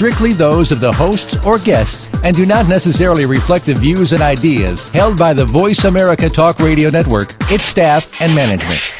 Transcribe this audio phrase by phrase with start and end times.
[0.00, 4.22] strictly those of the hosts or guests and do not necessarily reflect the views and
[4.22, 8.99] ideas held by the Voice America Talk Radio Network, its staff, and management.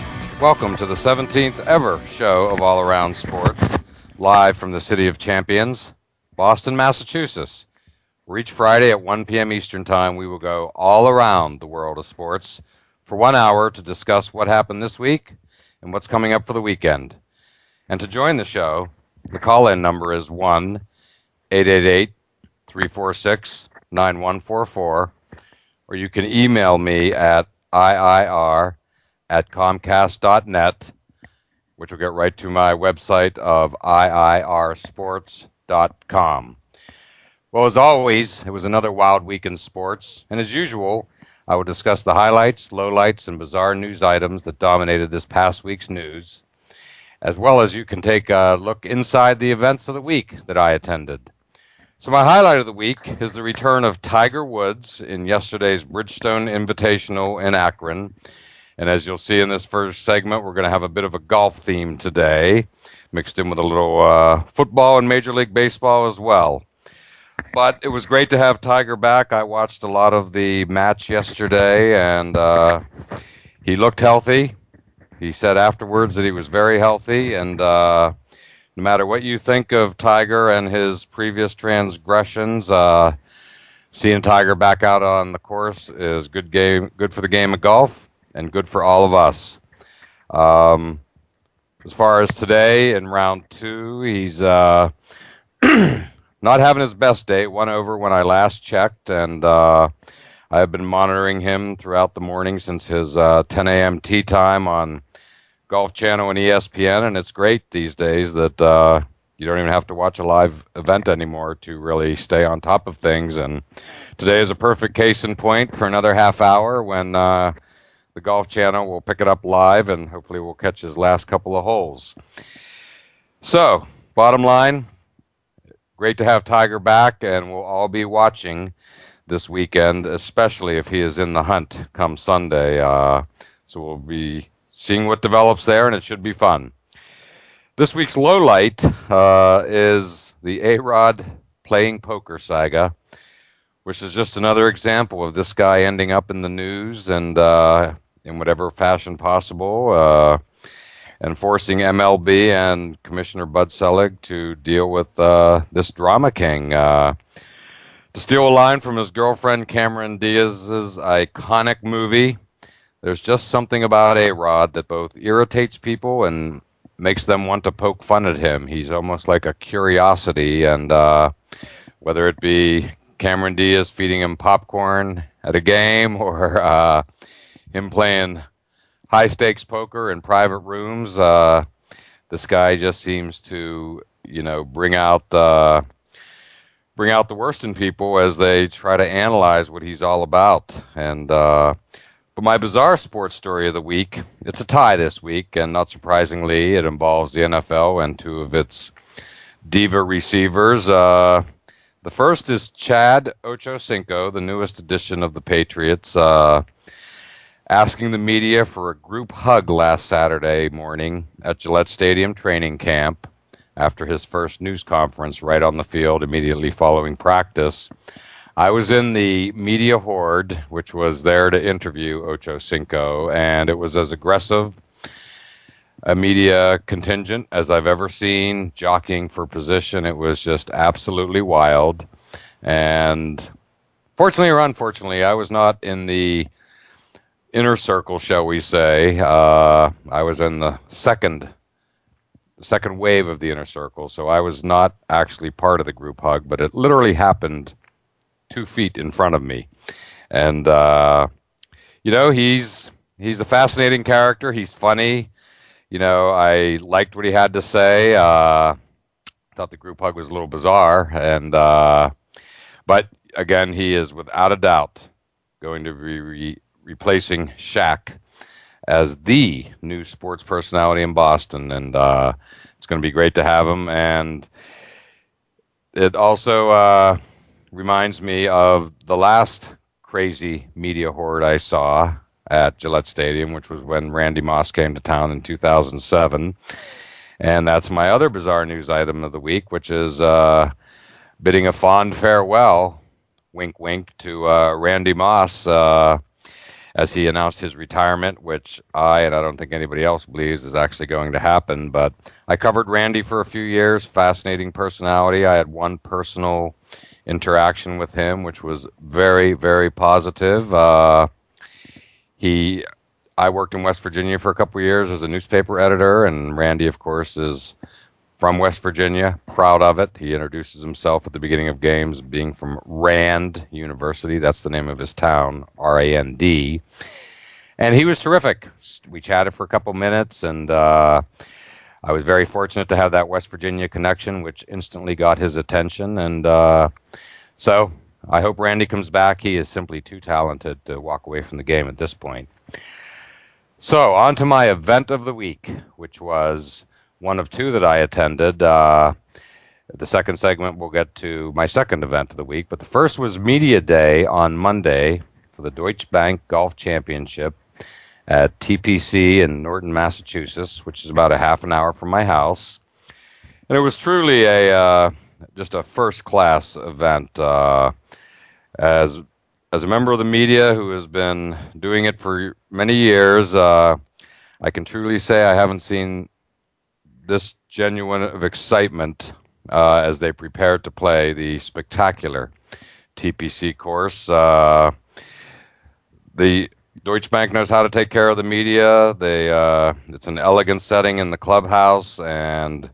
[0.41, 3.75] welcome to the 17th ever show of All Around Sports
[4.17, 5.93] live from the City of Champions,
[6.35, 7.67] Boston, Massachusetts.
[8.25, 9.53] Where each Friday at 1 p.m.
[9.53, 12.59] Eastern Time, we will go all around the world of sports
[13.03, 15.35] for one hour to discuss what happened this week
[15.79, 17.17] and what's coming up for the weekend.
[17.87, 18.89] And to join the show,
[19.31, 20.81] the call in number is 1
[21.51, 22.13] 888
[22.65, 25.13] 346 9144,
[25.87, 28.77] or you can email me at IIR
[29.31, 30.91] at Comcast.net
[31.81, 36.57] which will get right to my website of iirsports.com.
[37.51, 41.09] Well, as always, it was another wild week in sports, and as usual,
[41.47, 45.89] I will discuss the highlights, lowlights, and bizarre news items that dominated this past week's
[45.89, 46.43] news,
[47.19, 50.59] as well as you can take a look inside the events of the week that
[50.59, 51.31] I attended.
[51.97, 56.47] So, my highlight of the week is the return of Tiger Woods in yesterday's Bridgestone
[56.47, 58.13] Invitational in Akron
[58.81, 61.13] and as you'll see in this first segment, we're going to have a bit of
[61.13, 62.65] a golf theme today,
[63.11, 66.63] mixed in with a little uh, football and Major League Baseball as well.
[67.53, 69.33] But it was great to have Tiger back.
[69.33, 72.81] I watched a lot of the match yesterday, and uh,
[73.63, 74.55] he looked healthy.
[75.19, 78.13] He said afterwards that he was very healthy, and uh,
[78.75, 83.15] no matter what you think of Tiger and his previous transgressions, uh,
[83.91, 87.61] seeing Tiger back out on the course is good game, good for the game of
[87.61, 89.59] golf and good for all of us.
[90.29, 91.01] Um,
[91.83, 94.91] as far as today in round two, he's uh,
[95.63, 97.47] not having his best day.
[97.47, 99.89] One over when I last checked, and uh,
[100.49, 103.99] I have been monitoring him throughout the morning since his uh, 10 a.m.
[103.99, 105.01] tee time on
[105.67, 109.01] Golf Channel and ESPN, and it's great these days that uh,
[109.37, 112.85] you don't even have to watch a live event anymore to really stay on top
[112.85, 113.37] of things.
[113.37, 113.63] And
[114.17, 117.53] today is a perfect case in point for another half hour when uh,
[118.13, 121.55] the Golf Channel will pick it up live, and hopefully we'll catch his last couple
[121.55, 122.15] of holes.
[123.41, 124.85] So, bottom line,
[125.97, 128.73] great to have Tiger back, and we'll all be watching
[129.27, 132.79] this weekend, especially if he is in the hunt come Sunday.
[132.79, 133.23] Uh,
[133.65, 136.73] so we'll be seeing what develops there, and it should be fun.
[137.77, 141.25] This week's low light uh, is the A Rod
[141.63, 142.93] playing poker saga
[143.83, 147.95] which is just another example of this guy ending up in the news and uh,
[148.23, 150.37] in whatever fashion possible, uh,
[151.19, 156.73] and forcing MLB and Commissioner Bud Selig to deal with uh, this drama king.
[156.73, 157.15] Uh,
[158.13, 162.37] to steal a line from his girlfriend Cameron Diaz's iconic movie,
[163.01, 166.61] there's just something about A Rod that both irritates people and
[166.97, 168.67] makes them want to poke fun at him.
[168.67, 171.31] He's almost like a curiosity, and uh,
[171.99, 177.03] whether it be Cameron Diaz feeding him popcorn at a game or uh,
[177.73, 178.41] him playing
[179.09, 181.19] high stakes poker in private rooms.
[181.19, 181.65] Uh,
[182.29, 185.81] this guy just seems to, you know, bring out uh,
[186.95, 190.79] bring out the worst in people as they try to analyze what he's all about.
[190.95, 191.73] And uh,
[192.35, 195.89] but my bizarre sports story of the week, it's a tie this week, and not
[195.89, 198.91] surprisingly, it involves the NFL and two of its
[199.67, 200.89] diva receivers.
[200.89, 201.43] Uh,
[202.03, 206.63] the first is Chad Ochocinco, the newest addition of the Patriots, uh,
[207.71, 213.27] asking the media for a group hug last Saturday morning at Gillette Stadium training camp
[213.77, 217.89] after his first news conference right on the field immediately following practice.
[218.57, 223.95] I was in the media horde, which was there to interview Ochocinco, and it was
[223.95, 224.79] as aggressive
[226.03, 230.05] a media contingent as I've ever seen jockeying for position.
[230.05, 232.05] It was just absolutely wild.
[232.61, 233.49] And
[234.17, 236.47] fortunately or unfortunately, I was not in the
[237.53, 239.19] inner circle, shall we say.
[239.19, 241.53] Uh, I was in the second
[242.59, 246.21] second wave of the inner circle, so I was not actually part of the group
[246.21, 247.73] hug, but it literally happened
[248.51, 249.67] two feet in front of me.
[250.29, 251.27] And uh,
[252.03, 254.51] you know, he's he's a fascinating character.
[254.51, 255.29] He's funny.
[255.89, 258.15] You know, I liked what he had to say.
[258.15, 258.75] Uh,
[259.55, 262.11] thought the group hug was a little bizarre, and uh,
[262.85, 265.09] but again, he is without a doubt
[265.61, 268.17] going to be re- replacing Shaq
[268.87, 272.33] as the new sports personality in Boston, and uh,
[272.77, 273.89] it's going to be great to have him.
[273.89, 274.47] And
[275.93, 277.17] it also uh,
[277.71, 282.15] reminds me of the last crazy media horde I saw
[282.49, 286.55] at Gillette Stadium, which was when Randy Moss came to town in 2007.
[287.39, 290.71] And that's my other bizarre news item of the week, which is uh,
[291.41, 293.01] bidding a fond farewell,
[293.53, 296.19] wink, wink, to uh, Randy Moss uh,
[296.95, 300.75] as he announced his retirement, which I and I don't think anybody else believes is
[300.75, 301.89] actually going to happen.
[301.89, 302.13] But
[302.47, 305.45] I covered Randy for a few years, fascinating personality.
[305.45, 306.75] I had one personal
[307.25, 310.73] interaction with him, which was very, very positive.
[310.73, 311.27] Uh,
[312.35, 312.85] he,
[313.37, 316.87] I worked in West Virginia for a couple years as a newspaper editor, and Randy,
[316.87, 317.75] of course, is
[318.41, 320.17] from West Virginia, proud of it.
[320.17, 324.39] He introduces himself at the beginning of games, being from Rand University.
[324.39, 326.81] That's the name of his town, R A N D.
[327.77, 328.67] And he was terrific.
[329.07, 331.21] We chatted for a couple minutes, and uh,
[332.03, 336.17] I was very fortunate to have that West Virginia connection, which instantly got his attention.
[336.17, 336.89] And uh,
[337.59, 337.91] so
[338.27, 339.41] I hope Randy comes back.
[339.41, 342.49] He is simply too talented to walk away from the game at this point.
[343.77, 346.85] So, on to my event of the week, which was
[347.21, 348.61] one of two that I attended.
[348.61, 349.13] Uh,
[349.93, 352.65] the second segment, we'll get to my second event of the week.
[352.67, 357.55] But the first was Media Day on Monday for the Deutsche Bank Golf Championship
[358.27, 362.79] at TPC in Norton, Massachusetts, which is about a half an hour from my house.
[363.69, 365.11] And it was truly a uh,
[365.55, 367.39] just a first class event.
[367.39, 367.91] Uh,
[368.79, 369.21] as
[369.71, 373.95] as a member of the media who has been doing it for many years, uh,
[374.59, 376.29] I can truly say I haven't seen
[377.31, 379.33] this genuine of excitement
[379.69, 382.51] uh, as they prepared to play the spectacular
[383.15, 384.29] TPC course.
[384.29, 384.91] Uh,
[386.35, 386.69] the
[387.03, 389.13] Deutsche Bank knows how to take care of the media.
[389.13, 392.89] They uh, it's an elegant setting in the clubhouse, and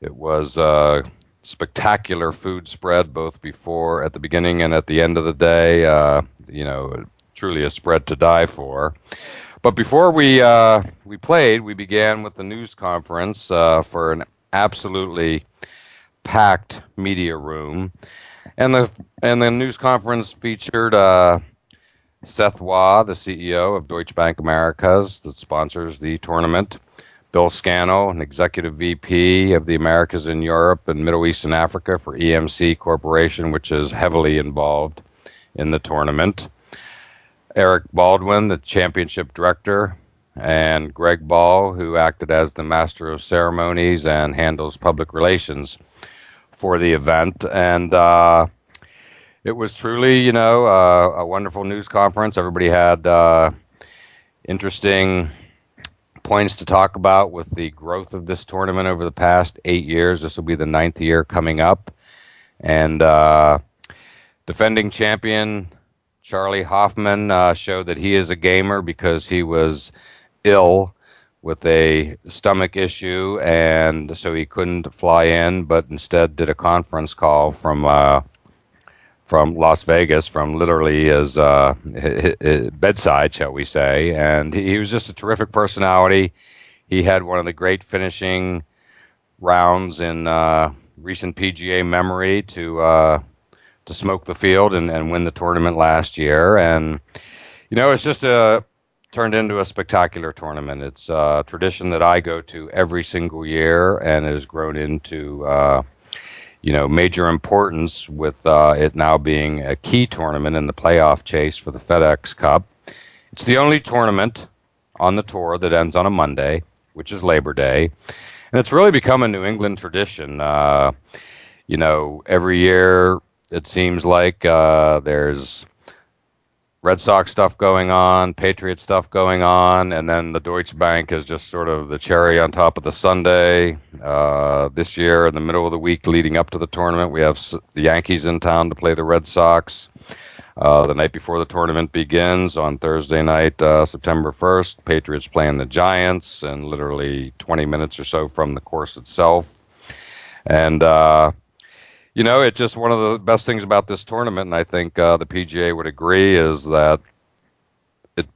[0.00, 1.02] it was a
[1.42, 5.84] spectacular food spread both before, at the beginning, and at the end of the day.
[5.84, 7.04] Uh, you know,
[7.34, 8.94] truly a spread to die for.
[9.64, 14.24] But before we uh, we played, we began with the news conference uh, for an
[14.52, 15.46] absolutely
[16.22, 17.90] packed media room,
[18.58, 18.90] and the
[19.22, 21.38] and the news conference featured uh,
[22.22, 26.76] Seth Waugh, the CEO of Deutsche Bank Americas, that sponsors the tournament.
[27.32, 31.98] Bill Scannell, an executive VP of the Americas in Europe and Middle East and Africa
[31.98, 35.00] for EMC Corporation, which is heavily involved
[35.54, 36.50] in the tournament.
[37.54, 39.96] Eric Baldwin, the championship director,
[40.36, 45.78] and Greg Ball, who acted as the master of ceremonies and handles public relations
[46.50, 47.44] for the event.
[47.44, 48.48] And uh,
[49.44, 52.36] it was truly, you know, uh, a wonderful news conference.
[52.36, 53.52] Everybody had uh,
[54.48, 55.28] interesting
[56.24, 60.22] points to talk about with the growth of this tournament over the past eight years.
[60.22, 61.92] This will be the ninth year coming up.
[62.58, 63.58] And uh,
[64.46, 65.68] defending champion
[66.24, 69.92] Charley Hoffman uh, showed that he is a gamer because he was
[70.42, 70.94] ill
[71.42, 77.12] with a stomach issue, and so he couldn't fly in, but instead did a conference
[77.12, 78.22] call from uh,
[79.26, 84.14] from Las Vegas, from literally his, uh, his, his, bedside, shall we say.
[84.14, 86.32] And he, he was just a terrific personality.
[86.86, 88.62] He had one of the great finishing
[89.40, 93.22] rounds in uh, recent PGA memory to uh,
[93.86, 96.56] to smoke the field and, and win the tournament last year.
[96.56, 97.00] And,
[97.70, 98.64] you know, it's just a
[99.14, 100.82] turned into a spectacular tournament.
[100.82, 105.82] It's a tradition that I go to every single year and has grown into, uh,
[106.62, 111.22] you know, major importance with uh, it now being a key tournament in the playoff
[111.22, 112.66] chase for the FedEx Cup.
[113.32, 114.48] It's the only tournament
[114.98, 116.64] on the tour that ends on a Monday,
[116.94, 117.90] which is Labor Day.
[118.50, 120.40] And it's really become a New England tradition.
[120.40, 120.90] Uh,
[121.68, 123.20] you know, every year
[123.54, 125.64] it seems like uh, there's
[126.82, 131.24] Red Sox stuff going on, Patriot stuff going on, and then the Deutsche Bank is
[131.24, 133.78] just sort of the cherry on top of the sundae.
[134.02, 137.20] Uh, this year, in the middle of the week leading up to the tournament, we
[137.20, 137.38] have
[137.74, 139.88] the Yankees in town to play the Red Sox.
[140.56, 145.58] Uh, the night before the tournament begins on Thursday night, uh, September 1st, Patriots playing
[145.58, 149.58] the Giants, and literally 20 minutes or so from the course itself.
[150.46, 151.32] And uh,
[152.14, 154.98] you know, it's just one of the best things about this tournament, and I think
[154.98, 157.00] uh, the PGA would agree, is that
[158.16, 158.28] it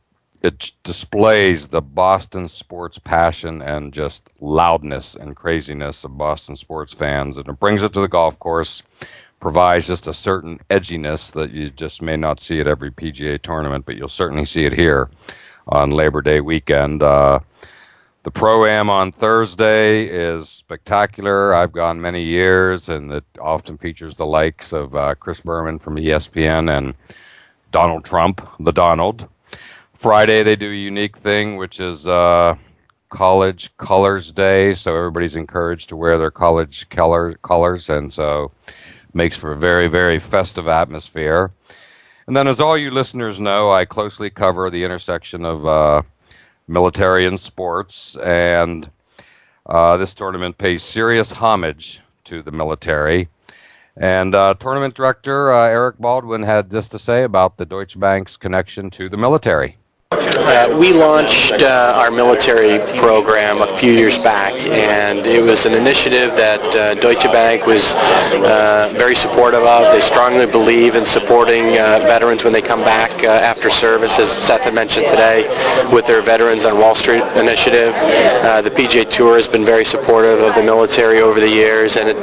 [0.42, 7.38] it displays the Boston sports passion and just loudness and craziness of Boston sports fans,
[7.38, 8.82] and it brings it to the golf course.
[9.40, 13.86] Provides just a certain edginess that you just may not see at every PGA tournament,
[13.86, 15.08] but you'll certainly see it here
[15.68, 17.04] on Labor Day weekend.
[17.04, 17.38] Uh,
[18.28, 21.54] the pro am on Thursday is spectacular.
[21.54, 25.96] I've gone many years, and it often features the likes of uh, Chris Berman from
[25.96, 26.94] ESPN and
[27.70, 29.30] Donald Trump, the Donald.
[29.94, 32.54] Friday they do a unique thing, which is uh,
[33.08, 38.52] College Colors Day, so everybody's encouraged to wear their college color, colors, and so
[39.14, 41.50] makes for a very very festive atmosphere.
[42.26, 46.02] And then, as all you listeners know, I closely cover the intersection of uh,
[46.68, 48.90] military and sports, and
[49.66, 53.28] uh, this tournament pays serious homage to the military.
[53.96, 58.36] And uh, tournament director uh, Eric Baldwin had this to say about the Deutsche Bank's
[58.36, 59.76] connection to the military.
[60.36, 65.72] Uh, we launched uh, our military program a few years back, and it was an
[65.72, 69.92] initiative that uh, Deutsche Bank was uh, very supportive of.
[69.92, 74.62] They strongly believe in supporting uh, veterans when they come back after service, as Seth
[74.62, 75.48] had mentioned today,
[75.92, 77.94] with their Veterans on Wall Street initiative.
[78.64, 82.16] the PGA Tour has been very supportive of the military over the years, and it,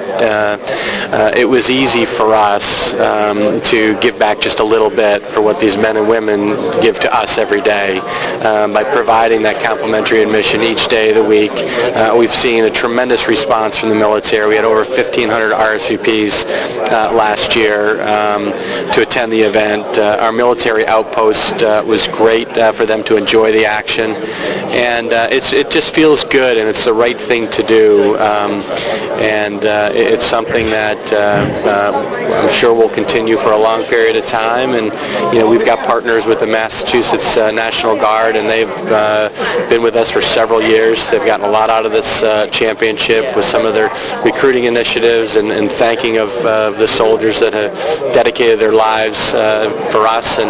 [1.37, 5.59] it was easy for us um, to give back just a little bit for what
[5.59, 6.49] these men and women
[6.81, 11.23] give to us every day um, by providing that complimentary admission each day of the
[11.23, 11.51] week.
[11.95, 14.49] Uh, we've seen a tremendous response from the military.
[14.49, 16.45] We had over 1,500 RSVPs
[16.91, 18.51] uh, last year um,
[18.93, 19.85] to attend the event.
[19.97, 24.11] Uh, our military outpost uh, was great uh, for them to enjoy the action,
[24.71, 28.61] and uh, it just feels good, and it's the right thing to do, um,
[29.21, 29.63] and
[29.95, 34.71] it's something that I'm sure will continue for a long period of time.
[34.71, 34.85] And
[35.33, 37.51] you know, we've got partners with the Massachusetts uh,
[37.85, 39.29] National Guard, and they've uh,
[39.69, 41.11] been with us for several years.
[41.11, 43.89] They've gotten a lot out of this uh, championship with some of their
[44.23, 49.69] recruiting initiatives and, and thanking of uh, the soldiers that have dedicated their lives uh,
[49.91, 50.39] for us.
[50.39, 50.49] And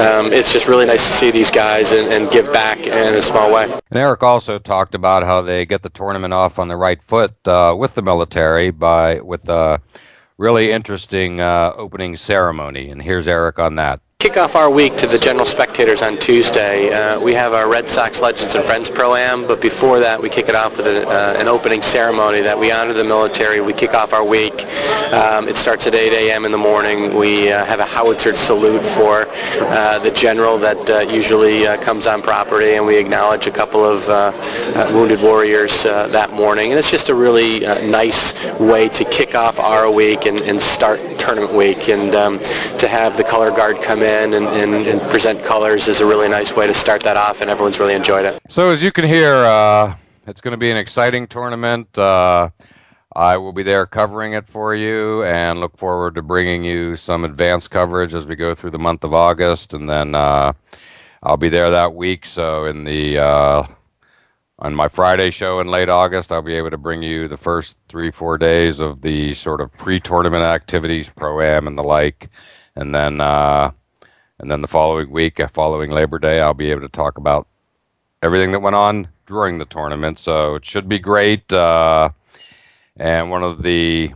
[0.00, 3.22] um, it's just really nice to see these guys and, and, give back in a
[3.22, 3.64] small way.
[3.64, 7.36] And Eric also talked about how they get the tournament off on the right foot
[7.48, 9.80] uh, with the military by with a
[10.36, 12.90] really interesting opening ceremony.
[12.90, 16.92] And here's Eric on that kick off our week to the general spectators on Tuesday.
[16.92, 20.48] Uh, we have our Red Sox Legends and Friends Pro-Am, but before that we kick
[20.48, 23.60] it off with a, uh, an opening ceremony that we honor the military.
[23.60, 24.64] We kick off our week.
[25.12, 26.44] Um, it starts at 8 a.m.
[26.44, 27.14] in the morning.
[27.14, 32.08] We uh, have a howitzer salute for uh, the general that uh, usually uh, comes
[32.08, 34.08] on property, and we acknowledge a couple of
[34.92, 36.70] wounded warriors that morning.
[36.70, 40.98] And it's just a really nice way to kick off our week and, and start
[41.18, 41.88] tournament week.
[41.88, 42.38] And um,
[42.78, 46.06] to have the color guard come in in and, and, and, present colors is a
[46.06, 48.40] really nice way to start that off, and everyone's really enjoyed it.
[48.48, 49.94] So as you can hear, uh,
[50.26, 51.98] it's going to be an exciting tournament.
[51.98, 52.50] Uh,
[53.14, 57.24] I will be there covering it for you, and look forward to bringing you some
[57.24, 60.52] advanced coverage as we go through the month of August, and then uh,
[61.22, 62.26] I'll be there that week.
[62.26, 63.66] So in the uh,
[64.58, 67.78] on my Friday show in late August, I'll be able to bring you the first
[67.88, 72.30] three, four days of the sort of pre-tournament activities, pro am and the like,
[72.74, 73.70] and then uh,
[74.38, 77.46] and then the following week, uh, following Labor Day, I'll be able to talk about
[78.22, 80.18] everything that went on during the tournament.
[80.18, 81.52] So it should be great.
[81.52, 82.10] Uh,
[82.96, 84.12] and one of the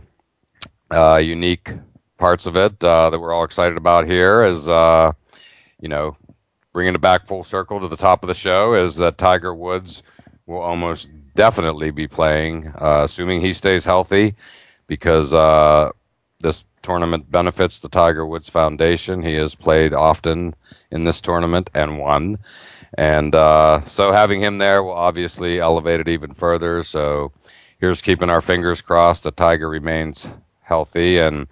[0.91, 1.73] uh, unique
[2.17, 5.11] parts of it uh, that we're all excited about here is, uh,
[5.79, 6.15] you know,
[6.73, 10.03] bringing it back full circle to the top of the show is that Tiger Woods
[10.45, 14.35] will almost definitely be playing, uh, assuming he stays healthy,
[14.87, 15.31] because
[16.39, 19.21] this tournament benefits the Tiger Woods Foundation.
[19.23, 20.55] He has played often
[20.91, 22.39] in this tournament and won.
[22.97, 26.83] And uh, so having him there will obviously elevate it even further.
[26.83, 27.31] So
[27.79, 31.19] here's keeping our fingers crossed that Tiger remains healthy.
[31.19, 31.47] And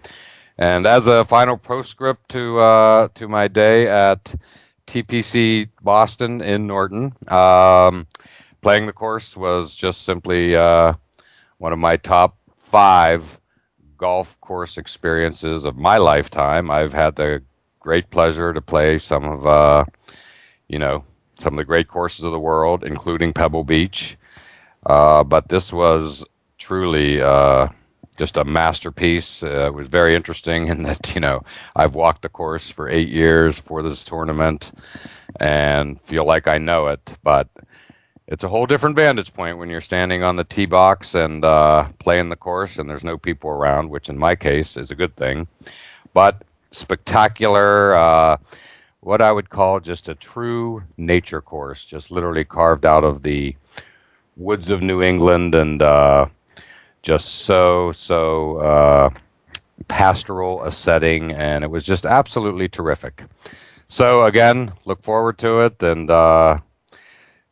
[0.57, 4.36] and as a final postscript to uh, to my day at
[4.88, 8.07] TPC Boston in Norton, um,
[8.62, 10.93] playing the course was just simply uh,
[11.59, 13.38] one of my top five
[14.00, 16.72] golf course experiences of my lifetime.
[16.72, 17.44] I've had the
[17.79, 19.86] great pleasure to play some of, uh,
[20.68, 21.03] you know,
[21.36, 24.18] some of the great courses of the world, including Pebble Beach.
[24.86, 26.25] Uh, but this was
[26.58, 27.68] truly uh,
[28.18, 29.44] just a masterpiece.
[29.44, 31.44] Uh, it was very interesting in that, you know,
[31.75, 34.72] I've walked the course for eight years for this tournament
[35.39, 37.13] and feel like I know it.
[37.22, 37.50] But
[38.29, 41.89] it's a whole different vantage point when you're standing on the tee box and uh,
[42.00, 45.15] playing the course and there's no people around, which in my case is a good
[45.17, 45.48] thing.
[46.13, 47.95] But spectacular.
[47.95, 48.38] Uh,
[49.01, 53.55] what I would call just a true nature course, just literally carved out of the
[54.36, 56.27] woods of New England and uh,
[57.01, 59.09] just so, so uh,
[59.88, 61.31] pastoral a setting.
[61.31, 63.24] And it was just absolutely terrific.
[63.88, 65.81] So, again, look forward to it.
[65.81, 66.59] And uh,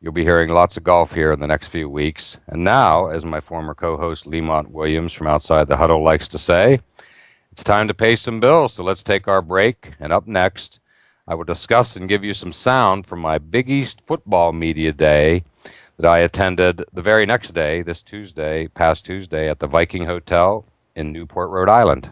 [0.01, 2.37] you'll be hearing lots of golf here in the next few weeks.
[2.47, 6.39] And now, as my former co host Lemont Williams from Outside the Huddle likes to
[6.39, 6.79] say,
[7.51, 8.73] it's time to pay some bills.
[8.73, 9.93] So let's take our break.
[9.99, 10.79] And up next,
[11.27, 15.43] I will discuss and give you some sound from my Big East Football Media Day
[15.97, 20.63] that I attended the very next day, this Tuesday, past Tuesday, at the Viking Hotel
[20.95, 22.11] in Newport, Rhode Island.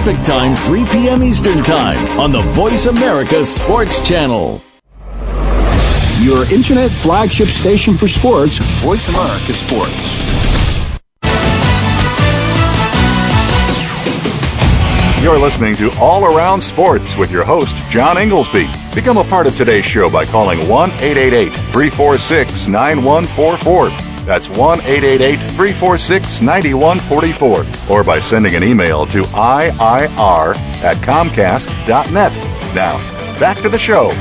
[0.01, 1.21] Time, 3 p.m.
[1.21, 4.59] Eastern Time on the Voice America Sports Channel.
[6.19, 10.19] Your internet flagship station for sports, Voice America Sports.
[15.21, 18.95] You're listening to All Around Sports with your host, John Ingoldsby.
[18.95, 24.10] Become a part of today's show by calling 1 888 346 9144.
[24.25, 27.93] That's 1 888 346 9144.
[27.93, 32.37] Or by sending an email to IIR at Comcast.net.
[32.75, 32.97] Now,
[33.39, 34.11] back to the show.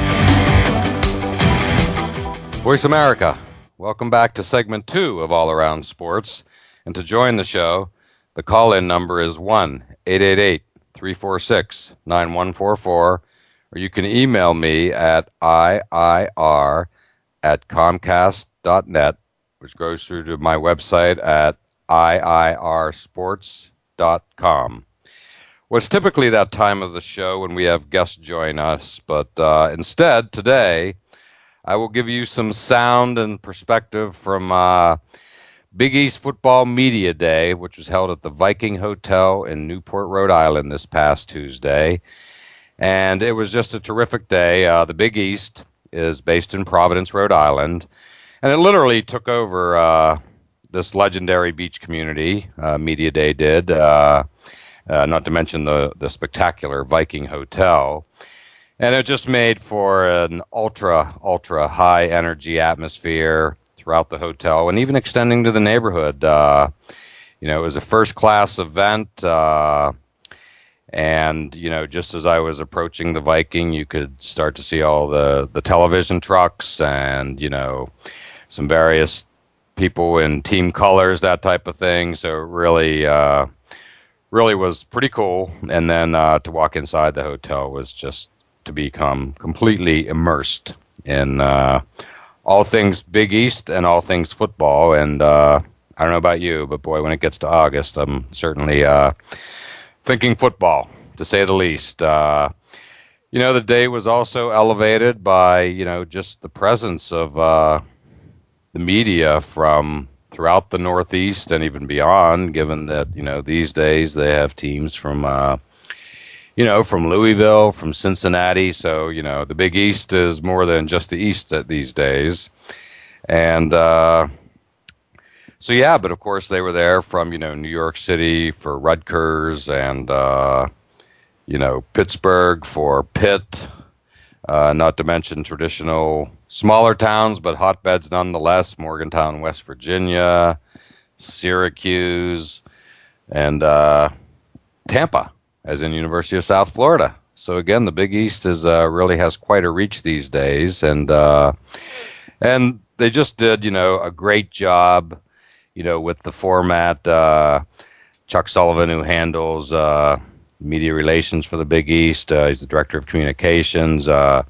[2.62, 3.38] Voice America,
[3.78, 6.44] welcome back to segment two of All Around Sports.
[6.84, 7.90] And to join the show,
[8.34, 10.62] the call in number is 1 888
[10.94, 13.22] 346 9144,
[13.72, 16.86] or you can email me at IIR
[17.42, 19.16] at Comcast.net,
[19.60, 21.56] which goes through to my website at
[21.88, 24.86] IIRsports.com.
[25.68, 29.38] Well, it's typically that time of the show when we have guests join us, but
[29.38, 30.94] uh, instead, today,
[31.64, 34.96] I will give you some sound and perspective from uh,
[35.76, 40.32] Big East Football Media Day, which was held at the Viking Hotel in Newport, Rhode
[40.32, 42.00] Island this past Tuesday.
[42.78, 44.66] And it was just a terrific day.
[44.66, 47.86] Uh, the Big East is based in Providence, Rhode Island.
[48.42, 50.18] And it literally took over uh,
[50.70, 54.24] this legendary beach community, uh, Media Day did, uh,
[54.88, 58.06] uh, not to mention the, the spectacular Viking Hotel.
[58.78, 64.78] And it just made for an ultra, ultra high energy atmosphere throughout the hotel and
[64.78, 66.24] even extending to the neighborhood.
[66.24, 66.70] Uh,
[67.40, 69.22] you know, it was a first class event.
[69.22, 69.92] Uh,
[70.92, 74.80] and, you know, just as I was approaching the Viking, you could start to see
[74.80, 77.90] all the, the television trucks and, you know,
[78.50, 79.24] some various
[79.76, 82.14] people in team colors, that type of thing.
[82.14, 83.46] So really, uh,
[84.30, 85.50] really was pretty cool.
[85.70, 88.28] And then uh, to walk inside the hotel was just
[88.64, 91.80] to become completely immersed in uh,
[92.44, 94.92] all things Big East and all things football.
[94.92, 95.60] And uh,
[95.96, 99.12] I don't know about you, but boy, when it gets to August, I'm certainly uh,
[100.04, 102.02] thinking football, to say the least.
[102.02, 102.50] Uh,
[103.30, 107.80] you know, the day was also elevated by, you know, just the presence of uh,
[108.72, 114.14] the media from throughout the Northeast and even beyond, given that, you know, these days
[114.14, 115.56] they have teams from uh,
[116.56, 118.70] you know, from Louisville, from Cincinnati.
[118.72, 122.50] So, you know, the Big East is more than just the East these days.
[123.28, 124.28] And, uh,
[125.58, 128.78] so yeah, but of course they were there from, you know, New York City for
[128.78, 130.66] Rutgers and, uh,
[131.46, 133.66] you know, Pittsburgh for Pitt,
[134.48, 140.58] uh, not to mention traditional smaller towns, but hotbeds nonetheless, Morgantown, West Virginia,
[141.16, 142.62] Syracuse,
[143.28, 144.08] and, uh,
[144.88, 145.32] Tampa
[145.64, 147.14] as in University of South Florida.
[147.34, 151.10] So again, the Big East is uh, really has quite a reach these days, and
[151.10, 151.52] uh,
[152.40, 155.18] and they just did you know a great job,
[155.74, 157.06] you know, with the format.
[157.06, 157.62] Uh,
[158.26, 160.20] Chuck Sullivan, who handles uh,
[160.60, 164.08] media relations for the Big East, uh, he's the director of communications.
[164.08, 164.42] Uh,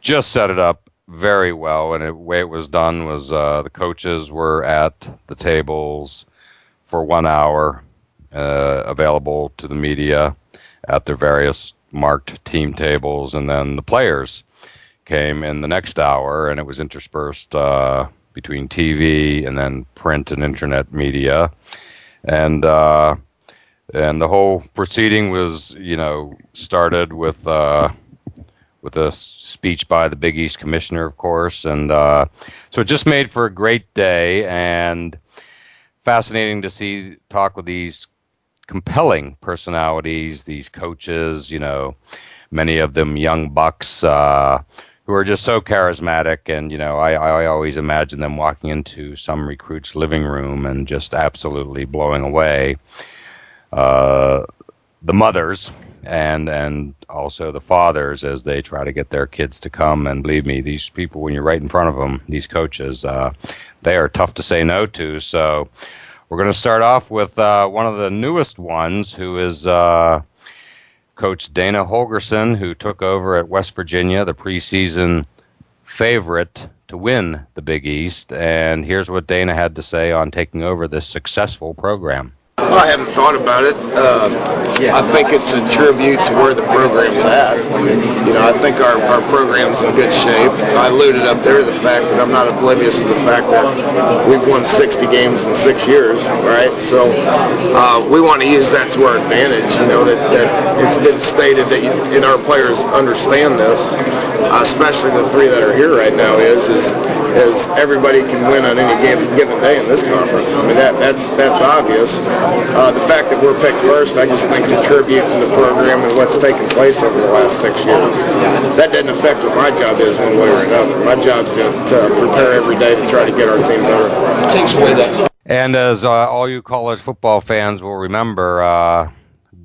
[0.00, 4.30] just set it up very well, and the way it was done was the coaches
[4.30, 6.26] were at the tables
[6.84, 7.82] for one hour,
[8.30, 10.36] available to the media
[10.86, 14.44] at their various marked team tables, and then the players
[15.04, 20.30] came in the next hour, and it was interspersed uh, between TV and then print
[20.30, 21.50] and internet media,
[22.24, 23.16] and uh,
[23.94, 27.90] and the whole proceeding was, you know, started with uh,
[28.82, 32.26] with a speech by the Big East commissioner, of course, and uh,
[32.70, 35.18] so it just made for a great day and
[36.04, 38.06] fascinating to see talk with these
[38.66, 41.96] compelling personalities, these coaches, you know,
[42.50, 44.62] many of them young bucks uh,
[45.04, 46.54] who are just so charismatic.
[46.54, 50.86] And, you know, I, I always imagine them walking into some recruit's living room and
[50.86, 52.76] just absolutely blowing away
[53.72, 54.44] uh,
[55.02, 55.70] the mothers
[56.04, 60.06] and and also the fathers as they try to get their kids to come.
[60.06, 63.32] And believe me, these people, when you're right in front of them, these coaches, uh,
[63.82, 65.20] they are tough to say no to.
[65.20, 65.68] So
[66.28, 70.22] we're going to start off with uh, one of the newest ones, who is uh,
[71.14, 75.24] Coach Dana Holgorsen, who took over at West Virginia, the preseason
[75.84, 78.32] favorite to win the Big East.
[78.32, 82.34] And here's what Dana had to say on taking over this successful program.
[82.58, 83.78] Well, I haven't thought about it.
[83.94, 84.26] Uh,
[84.90, 87.54] I think it's a tribute to where the program's at.
[88.26, 90.50] You know, I think our, our program's in good shape.
[90.74, 93.62] I alluded up there to the fact that I'm not oblivious to the fact that
[94.26, 96.74] we've won 60 games in six years, right?
[96.82, 97.06] So
[97.78, 99.70] uh, we want to use that to our advantage.
[99.78, 100.50] You know, that, that
[100.82, 103.78] it's been stated that you, and our players understand this,
[104.62, 106.86] especially the three that are here right now, is, is
[107.36, 110.48] is everybody can win on any given, given day in this conference.
[110.54, 112.16] I mean, that, that's that's obvious.
[112.74, 115.50] Uh, the fact that we're picked first, I just think is a tribute to the
[115.54, 118.16] program and what's taken place over the last six years.
[118.74, 121.04] That doesn't affect what my job is one way or another.
[121.04, 124.08] My job's to, to prepare every day to try to get our team better.
[124.50, 125.30] takes away that.
[125.46, 129.10] And as uh, all you college football fans will remember, uh,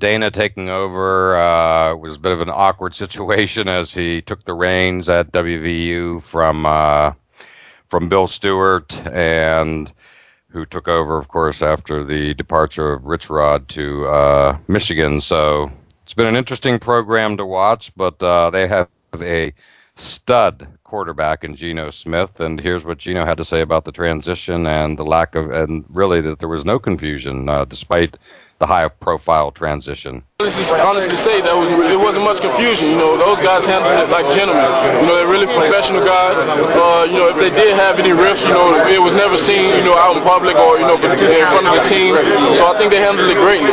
[0.04, 4.52] Dana taking over uh, was a bit of an awkward situation as he took the
[4.52, 7.14] reins at WVU from uh,
[7.88, 9.90] from Bill Stewart and
[10.48, 15.22] who took over, of course, after the departure of Rich Rod to uh, Michigan.
[15.22, 15.70] So
[16.02, 18.88] it's been an interesting program to watch, but uh, they have
[19.22, 19.54] a
[19.96, 22.40] stud quarterback in Geno Smith.
[22.40, 25.86] And here's what Geno had to say about the transition and the lack of, and
[25.88, 28.18] really that there was no confusion uh, despite
[28.58, 30.22] the high profile transition.
[30.40, 32.90] Honestly, honestly say that was, it wasn't much confusion.
[32.90, 34.64] You know, those guys handled it like gentlemen.
[35.02, 36.38] You know, they're really professional guys.
[36.38, 39.74] Uh, you know, if they did have any rifts, you know, it was never seen,
[39.74, 42.14] you know, out in public or, you know, in front of the team.
[42.54, 43.70] So I think they handled it greatly.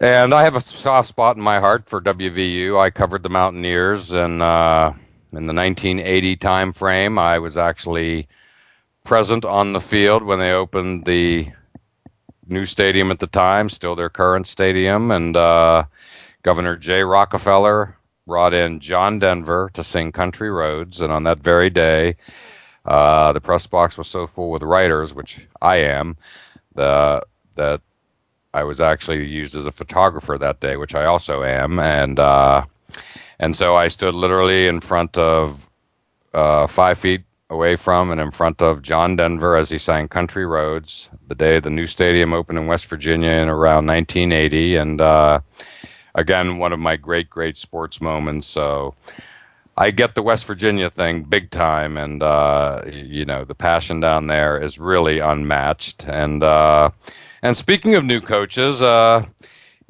[0.00, 2.80] And I have a soft spot in my heart for WVU.
[2.80, 4.94] I covered the Mountaineers, and uh,
[5.32, 8.26] in the 1980 time frame, I was actually
[9.04, 11.48] present on the field when they opened the
[12.50, 15.84] new stadium at the time, still their current stadium, and uh,
[16.42, 21.70] Governor Jay Rockefeller brought in John Denver to sing Country Roads, and on that very
[21.70, 22.16] day,
[22.84, 26.16] uh, the press box was so full with writers, which I am,
[26.74, 27.22] the,
[27.54, 27.80] that
[28.52, 32.64] I was actually used as a photographer that day, which I also am, and uh,
[33.38, 35.70] and so I stood literally in front of
[36.34, 40.46] uh, five feet away from and in front of John Denver as he sang Country
[40.46, 44.76] Roads the day the new stadium opened in West Virginia in around 1980.
[44.76, 45.40] And uh,
[46.14, 48.46] again, one of my great, great sports moments.
[48.46, 48.94] So
[49.76, 51.96] I get the West Virginia thing big time.
[51.96, 56.04] And, uh, you know, the passion down there is really unmatched.
[56.04, 56.90] And, uh,
[57.42, 59.24] and speaking of new coaches, uh,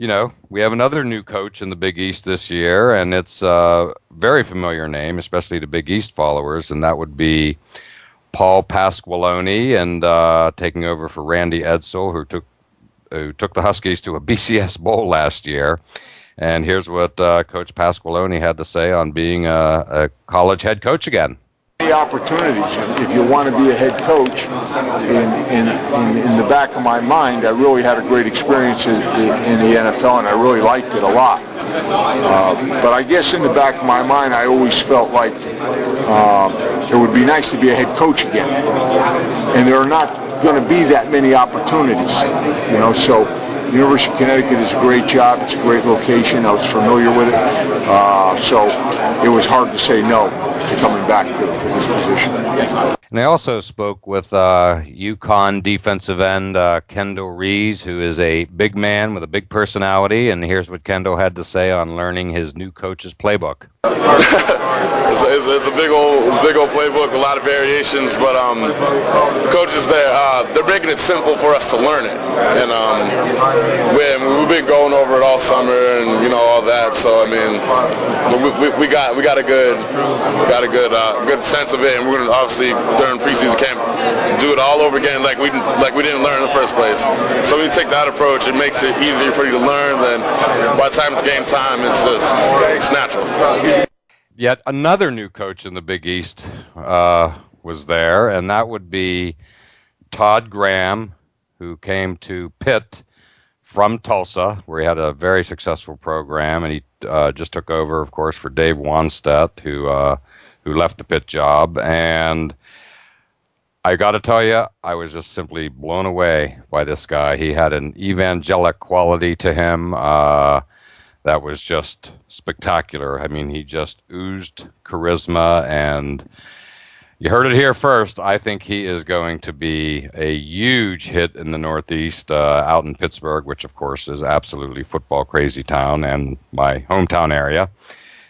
[0.00, 3.42] you know, we have another new coach in the Big East this year, and it's
[3.42, 7.58] a very familiar name, especially to Big East followers, and that would be
[8.32, 12.46] Paul Pasqualoni, and uh, taking over for Randy Edsall, who took
[13.10, 15.78] who took the Huskies to a BCS bowl last year.
[16.38, 20.80] And here's what uh, Coach Pasqualoni had to say on being a, a college head
[20.80, 21.36] coach again
[21.88, 22.76] opportunities.
[23.00, 24.44] If you want to be a head coach,
[25.08, 28.86] in, in, in, in, the back of my mind, I really had a great experience
[28.86, 31.42] in, in the NFL, and I really liked it a lot.
[31.42, 35.32] Uh, but I guess in the back of my mind, I always felt like
[36.06, 38.48] uh, it would be nice to be a head coach again.
[39.56, 42.14] And there are not going to be that many opportunities,
[42.70, 43.24] you know, so
[43.72, 45.38] University of Connecticut is a great job.
[45.42, 46.44] It's a great location.
[46.44, 47.34] I was familiar with it.
[47.34, 48.66] Uh, so
[49.24, 50.28] it was hard to say no
[50.70, 52.96] to coming back to, to this position.
[53.10, 58.44] And I also spoke with uh, UConn defensive end uh, Kendall Reyes, who is a
[58.44, 60.30] big man with a big personality.
[60.30, 63.66] And here's what Kendall had to say on learning his new coach's playbook.
[65.10, 68.14] it's, it's, it's, a big old, it's a big old playbook, a lot of variations,
[68.16, 72.14] but um, the coaches there, uh, they're making it simple for us to learn it.
[72.62, 73.10] And um,
[73.96, 74.06] we,
[74.38, 76.94] we've been going over it all summer, and you know all that.
[76.94, 77.58] So I mean,
[78.38, 79.76] we, we, we got we got a good
[80.48, 83.78] got a good uh, good sense of it, and we're gonna obviously during preseason camp
[84.40, 87.00] do it all over again like we like we didn't learn in the first place.
[87.48, 90.00] So when you take that approach, it makes it easier for you to learn.
[90.00, 90.20] Then
[90.78, 92.34] by the time it's game time, it's just
[92.76, 93.86] it's natural.
[94.36, 99.36] Yet another new coach in the Big East uh, was there, and that would be
[100.10, 101.14] Todd Graham,
[101.58, 103.02] who came to Pitt
[103.62, 108.00] from Tulsa, where he had a very successful program, and he uh, just took over,
[108.00, 110.16] of course, for Dave Wannstedt, who uh,
[110.64, 111.78] who left the Pitt job.
[111.78, 112.54] And
[113.84, 117.36] I got to tell you, I was just simply blown away by this guy.
[117.36, 120.60] He had an evangelic quality to him uh,
[121.22, 123.20] that was just spectacular.
[123.20, 126.28] I mean, he just oozed charisma and
[127.20, 128.18] you heard it here first.
[128.18, 132.84] I think he is going to be a huge hit in the Northeast, uh, out
[132.84, 137.68] in Pittsburgh, which of course is absolutely football crazy town and my hometown area.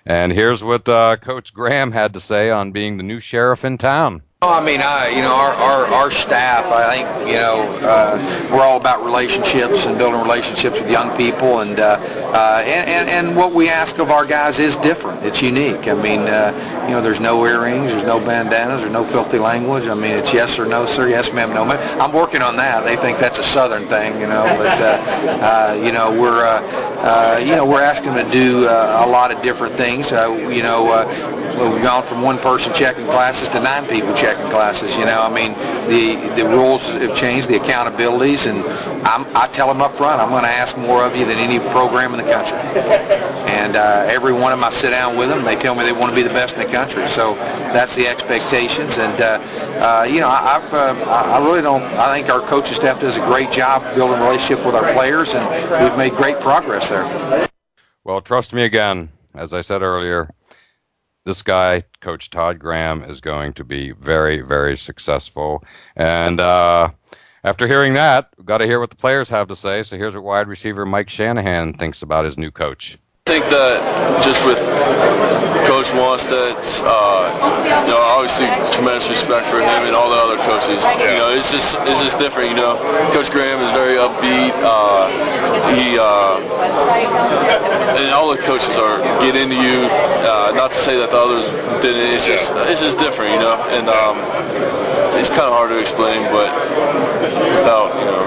[0.06, 3.78] And here's what uh, Coach Graham had to say on being the new sheriff in
[3.78, 4.22] town.
[4.42, 8.62] I mean, I, you know, our, our, our staff, I think, you know, uh, we're
[8.62, 11.60] all about relationships and building relationships with young people.
[11.60, 11.98] And, uh,
[12.32, 15.22] uh, and, and, and, what we ask of our guys is different.
[15.26, 15.88] It's unique.
[15.88, 19.84] I mean, uh, you know, there's no earrings, there's no bandanas, there's no filthy language.
[19.88, 22.00] I mean, it's yes or no, sir, yes, ma'am, no, ma'am.
[22.00, 22.86] I'm working on that.
[22.86, 26.40] They think that's a southern thing, you know, but, uh, uh, you know, we're,
[27.44, 30.10] you know, we're asking them to do a lot of different things.
[30.10, 31.04] you know,
[31.68, 34.96] we've gone from one person checking classes to nine people checking classes.
[34.96, 35.52] You know, I mean,
[35.88, 38.64] the the rules have changed, the accountabilities, and
[39.06, 41.58] I'm, I tell them up front, I'm going to ask more of you than any
[41.70, 42.58] program in the country.
[43.50, 45.92] And uh, every one of them, I sit down with them, they tell me they
[45.92, 47.08] want to be the best in the country.
[47.08, 47.34] So
[47.74, 48.98] that's the expectations.
[48.98, 49.40] And uh,
[49.80, 51.82] uh, you know, I, I've uh, I really don't.
[51.82, 55.44] I think our coaching staff does a great job building relationship with our players, and
[55.82, 57.48] we've made great progress there.
[58.04, 59.08] Well, trust me again.
[59.34, 60.28] As I said earlier,
[61.24, 65.62] this guy, Coach Todd Graham, is going to be very, very successful.
[65.96, 66.90] And uh,
[67.44, 69.82] after hearing that, we've got to hear what the players have to say.
[69.82, 72.98] So here's what wide receiver Mike Shanahan thinks about his new coach.
[73.30, 73.78] I think that
[74.26, 74.58] just with
[75.62, 77.30] Coach Wannstedt, uh,
[77.62, 80.82] you know, obviously tremendous respect for him and all the other coaches.
[80.98, 82.50] You know, it's just it's just different.
[82.50, 82.74] You know,
[83.14, 84.50] Coach Graham is very upbeat.
[84.66, 85.06] Uh,
[85.78, 86.42] he uh,
[88.02, 89.86] and all the coaches are get into you.
[90.26, 91.46] Uh, not to say that the others
[91.78, 92.02] didn't.
[92.10, 93.30] It's just it's just different.
[93.30, 94.18] You know, and um,
[95.22, 96.50] it's kind of hard to explain, but
[97.54, 98.26] without you know.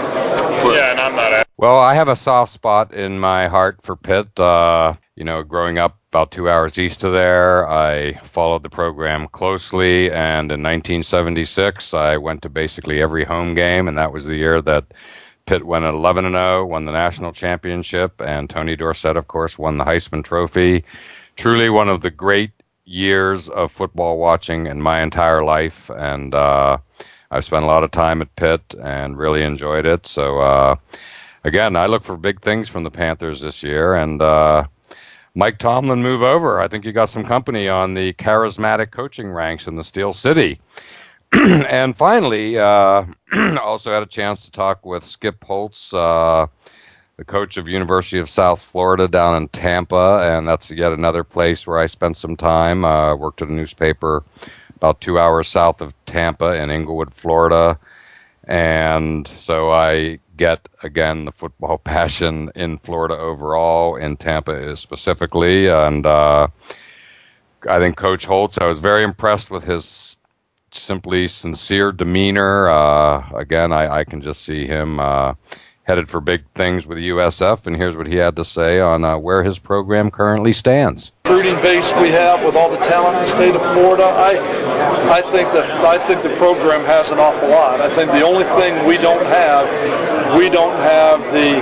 [0.71, 1.43] yeah, and I'm not.
[1.63, 4.37] Well, I have a soft spot in my heart for Pitt.
[4.37, 9.29] Uh, you know, growing up about two hours east of there, I followed the program
[9.29, 10.11] closely.
[10.11, 14.61] And in 1976, I went to basically every home game, and that was the year
[14.63, 14.93] that
[15.45, 19.77] Pitt went 11 and 0, won the national championship, and Tony Dorsett, of course, won
[19.77, 20.83] the Heisman Trophy.
[21.37, 22.51] Truly one of the great
[22.83, 26.77] years of football watching in my entire life, and uh,
[27.31, 30.05] I've spent a lot of time at Pitt and really enjoyed it.
[30.05, 30.39] So.
[30.39, 30.75] Uh,
[31.43, 33.95] again, I look for big things from the Panthers this year.
[33.95, 34.65] And uh,
[35.35, 36.59] Mike Tomlin, move over.
[36.59, 40.59] I think you got some company on the charismatic coaching ranks in the Steel City.
[41.33, 43.05] and finally, uh,
[43.61, 46.45] also had a chance to talk with Skip Holtz, uh,
[47.17, 51.65] the coach of University of South Florida down in Tampa, and that's yet another place
[51.65, 52.85] where I spent some time.
[52.85, 54.23] Uh, worked at a newspaper
[54.75, 57.79] about two hours south of Tampa in Englewood, Florida,
[58.43, 66.05] and so I get again the football passion in Florida overall, in Tampa specifically, and
[66.05, 66.47] uh,
[67.69, 68.57] I think Coach Holtz.
[68.57, 70.17] I was very impressed with his
[70.71, 72.69] simply sincere demeanor.
[72.69, 75.35] Uh, again, I, I, can just see him uh,
[75.83, 79.17] headed for big things with USF, and here's what he had to say on uh,
[79.17, 81.11] where his program currently stands.
[81.25, 84.39] Recruiting base we have with all the talent in the state of Florida, I,
[85.11, 87.81] I think that I think the program has an awful lot.
[87.81, 89.67] I think the only thing we don't have,
[90.37, 91.61] we don't have the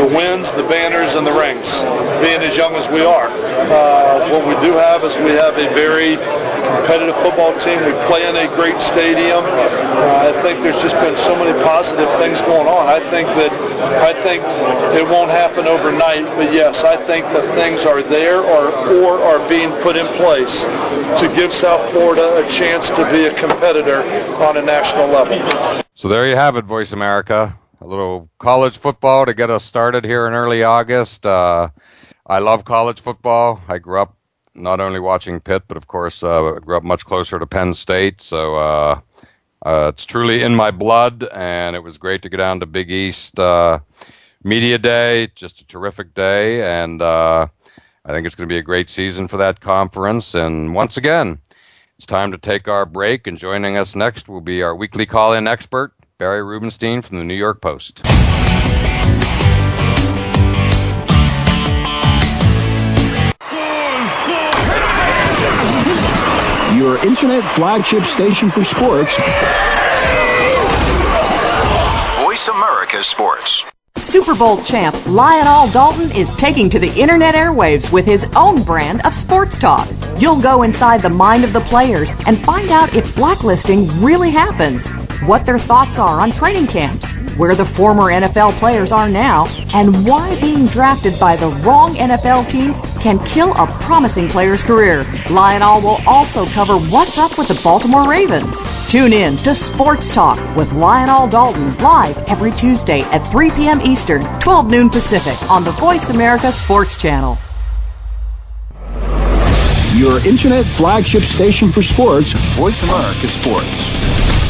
[0.00, 1.82] the wins, the banners, and the rings.
[2.24, 5.68] Being as young as we are, uh, what we do have is we have a
[5.74, 6.16] very
[6.80, 7.78] competitive football team.
[7.84, 9.44] We play in a great stadium.
[9.44, 12.88] Uh, I think there's just been so many positive things going on.
[12.88, 13.52] I think that
[14.00, 14.42] I think
[14.96, 18.72] it won't happen overnight, but yes, I think that things are there or
[19.04, 20.64] or are being put in place
[21.20, 24.02] to give South Florida a chance to be a competitor
[24.42, 25.36] on a national level.
[25.94, 27.59] So there you have it, Voice America.
[27.82, 31.24] A little college football to get us started here in early August.
[31.24, 31.70] Uh,
[32.26, 33.62] I love college football.
[33.68, 34.18] I grew up
[34.54, 38.20] not only watching Pitt, but of course, uh, grew up much closer to Penn State.
[38.20, 39.00] So uh,
[39.64, 42.90] uh, it's truly in my blood, and it was great to get down to Big
[42.90, 43.78] East uh,
[44.44, 45.28] Media Day.
[45.34, 47.46] Just a terrific day, and uh,
[48.04, 50.34] I think it's going to be a great season for that conference.
[50.34, 51.38] And once again,
[51.96, 55.32] it's time to take our break, and joining us next will be our weekly call
[55.32, 58.02] in expert, Barry Rubenstein from the New York Post.
[66.76, 69.16] Your internet flagship station for sports.
[72.22, 73.64] Voice America Sports.
[74.02, 79.04] Super Bowl champ Lional Dalton is taking to the internet airwaves with his own brand
[79.04, 79.86] of sports talk.
[80.18, 84.88] You'll go inside the mind of the players and find out if blacklisting really happens,
[85.26, 90.06] what their thoughts are on training camps, where the former NFL players are now, and
[90.06, 95.04] why being drafted by the wrong NFL team can kill a promising player's career.
[95.30, 98.60] Lional will also cover what's up with the Baltimore Ravens.
[98.88, 103.80] Tune in to Sports Talk with Lional Dalton live every Tuesday at 3 p.m.
[103.80, 107.38] Eastern, 12 noon Pacific on the Voice America Sports Channel.
[109.94, 112.32] Your internet flagship station for sports.
[112.56, 114.49] Voice America Sports.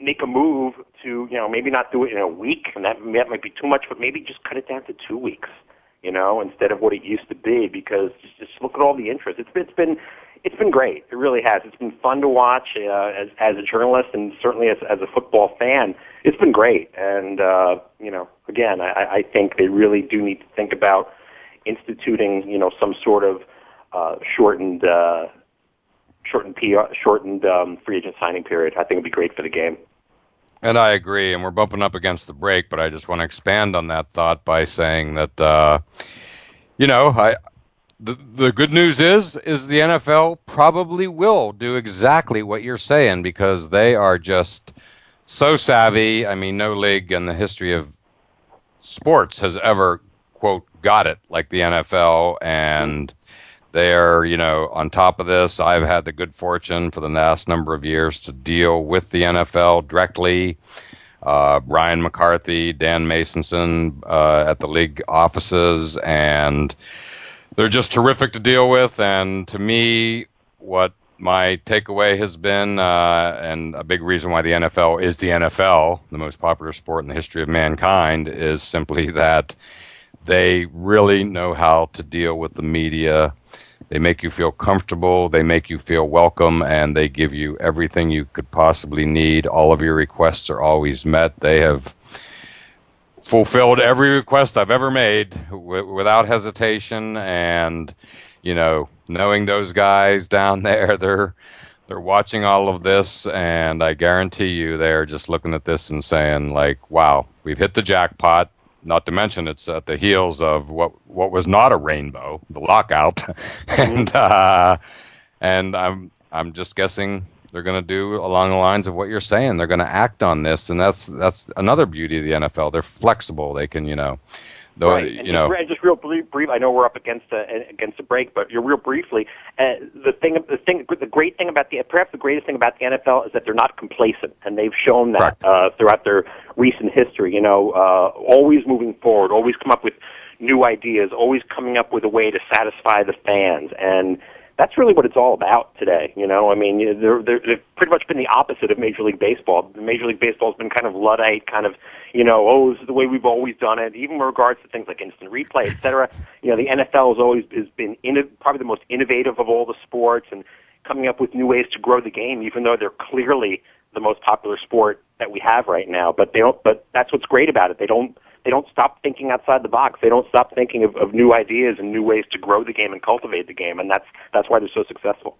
[0.00, 2.96] make a move to, you know, maybe not do it in a week, and that,
[3.14, 5.48] that might be too much, but maybe just cut it down to two weeks,
[6.02, 7.68] you know, instead of what it used to be.
[7.68, 9.38] Because just, just look at all the interest.
[9.38, 9.96] It's, it's been,
[10.44, 11.04] it's been great.
[11.10, 11.62] It really has.
[11.64, 15.06] It's been fun to watch uh, as as a journalist, and certainly as as a
[15.12, 15.94] football fan.
[16.24, 16.90] It's been great.
[16.96, 21.12] And uh, you know, again, I, I think they really do need to think about
[21.66, 23.42] instituting, you know, some sort of
[23.92, 24.84] uh, shortened.
[24.84, 25.26] Uh,
[26.30, 28.74] Shortened PR, shortened um, free agent signing period.
[28.74, 29.78] I think it would be great for the game.
[30.60, 33.24] And I agree, and we're bumping up against the break, but I just want to
[33.24, 35.80] expand on that thought by saying that, uh,
[36.76, 37.36] you know, I,
[38.00, 43.22] the the good news is is the NFL probably will do exactly what you're saying
[43.22, 44.72] because they are just
[45.26, 46.26] so savvy.
[46.26, 47.96] I mean, no league in the history of
[48.80, 50.00] sports has ever
[50.34, 53.12] quote got it like the NFL and
[53.72, 57.48] they're you know on top of this i've had the good fortune for the last
[57.48, 60.56] number of years to deal with the nfl directly
[61.22, 66.74] uh, mccarthy dan masonson uh, at the league offices and
[67.56, 70.26] they're just terrific to deal with and to me
[70.58, 75.28] what my takeaway has been uh, and a big reason why the nfl is the
[75.28, 79.54] nfl the most popular sport in the history of mankind is simply that
[80.28, 83.34] they really know how to deal with the media.
[83.88, 88.10] They make you feel comfortable, they make you feel welcome, and they give you everything
[88.10, 89.46] you could possibly need.
[89.46, 91.40] All of your requests are always met.
[91.40, 91.94] They have
[93.22, 97.16] fulfilled every request I've ever made w- without hesitation.
[97.16, 97.94] And,
[98.42, 101.34] you know, knowing those guys down there, they're.
[101.86, 106.04] They're watching all of this, and I guarantee you they're just looking at this and
[106.04, 108.50] saying, like, wow, we've hit the jackpot
[108.82, 112.60] not to mention it's at the heels of what what was not a rainbow, the
[112.60, 113.22] lockout,
[113.68, 114.78] and uh,
[115.40, 119.20] and I'm I'm just guessing they're going to do along the lines of what you're
[119.20, 119.56] saying.
[119.56, 122.72] They're going to act on this, and that's that's another beauty of the NFL.
[122.72, 123.54] They're flexible.
[123.54, 124.18] They can you know,
[124.78, 125.10] though right.
[125.10, 125.48] you And know.
[125.48, 126.48] just, just real brief, brief.
[126.48, 129.26] I know we're up against a, against a break, but you're real briefly.
[129.58, 132.78] Uh, the thing, the thing, the great thing about the perhaps the greatest thing about
[132.78, 136.24] the NFL is that they're not complacent, and they've shown that uh, throughout their
[136.56, 137.34] recent history.
[137.34, 139.94] You know, uh, always moving forward, always come up with
[140.40, 144.18] new ideas, always coming up with a way to satisfy the fans, and
[144.58, 146.12] that's really what it's all about today.
[146.16, 149.20] You know, I mean, they're, they're, they've pretty much been the opposite of Major League
[149.20, 149.70] Baseball.
[149.80, 151.76] Major League Baseball has been kind of luddite, kind of,
[152.12, 153.94] you know, oh, this is the way we've always done it.
[153.94, 156.10] Even in regards to things like instant replay, et cetera.
[156.40, 159.66] You know, the NFL has always has been inno- probably the most innovative of all
[159.66, 160.44] the sports and
[160.84, 163.60] coming up with new ways to grow the game, even though they're clearly
[163.98, 166.14] the most popular sport that we have right now.
[166.16, 166.62] But they don't.
[166.62, 167.78] But that's what's great about it.
[167.78, 168.16] They don't.
[168.44, 169.98] They don't stop thinking outside the box.
[170.00, 172.92] They don't stop thinking of, of new ideas and new ways to grow the game
[172.92, 175.36] and cultivate the game, and that's that's why they're so successful.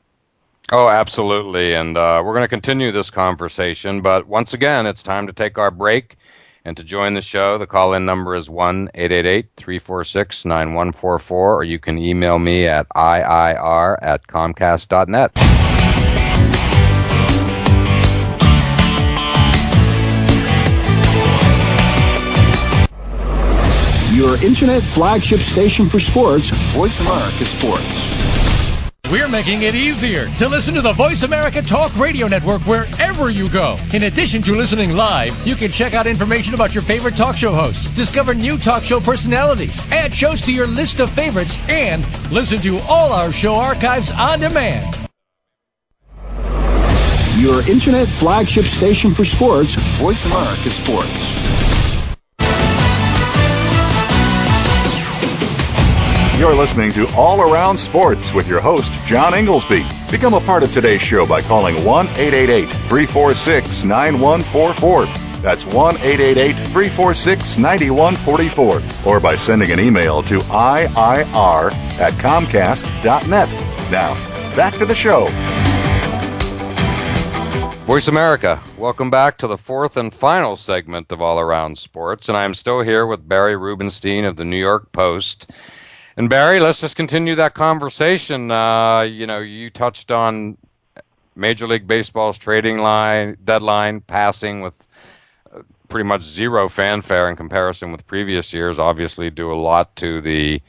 [0.71, 1.73] Oh, absolutely.
[1.73, 4.03] And uh, we're going to continue this conversation.
[4.03, 6.17] But once again, it's time to take our break.
[6.65, 11.79] And to join the show, the call in number is 1 346 9144, or you
[11.79, 15.58] can email me at IIR at Comcast.net.
[24.19, 28.13] Your internet flagship station for sports, Voice America Sports.
[29.13, 33.49] We're making it easier to listen to the Voice America Talk Radio Network wherever you
[33.49, 33.77] go.
[33.95, 37.55] In addition to listening live, you can check out information about your favorite talk show
[37.55, 42.59] hosts, discover new talk show personalities, add shows to your list of favorites, and listen
[42.59, 44.99] to all our show archives on demand.
[47.37, 51.78] Your internet flagship station for sports, Voice America Sports.
[56.39, 60.09] You're listening to All Around Sports with your host, John Ingoldsby.
[60.09, 65.07] Become a part of today's show by calling 1 888 346 9144.
[65.43, 68.83] That's 1 888 346 9144.
[69.05, 73.53] Or by sending an email to IIR at Comcast.net.
[73.91, 74.15] Now,
[74.55, 75.27] back to the show.
[77.85, 82.29] Voice America, welcome back to the fourth and final segment of All Around Sports.
[82.29, 85.51] And I'm still here with Barry Rubenstein of the New York Post.
[86.19, 88.51] And Barry, let's just continue that conversation.
[88.51, 90.59] Uh, you know, you touched on
[91.37, 94.89] Major League Baseball's trading line deadline passing with
[95.55, 98.81] uh, pretty much zero fanfare in comparison with previous years.
[98.81, 100.61] Obviously, due a lot to the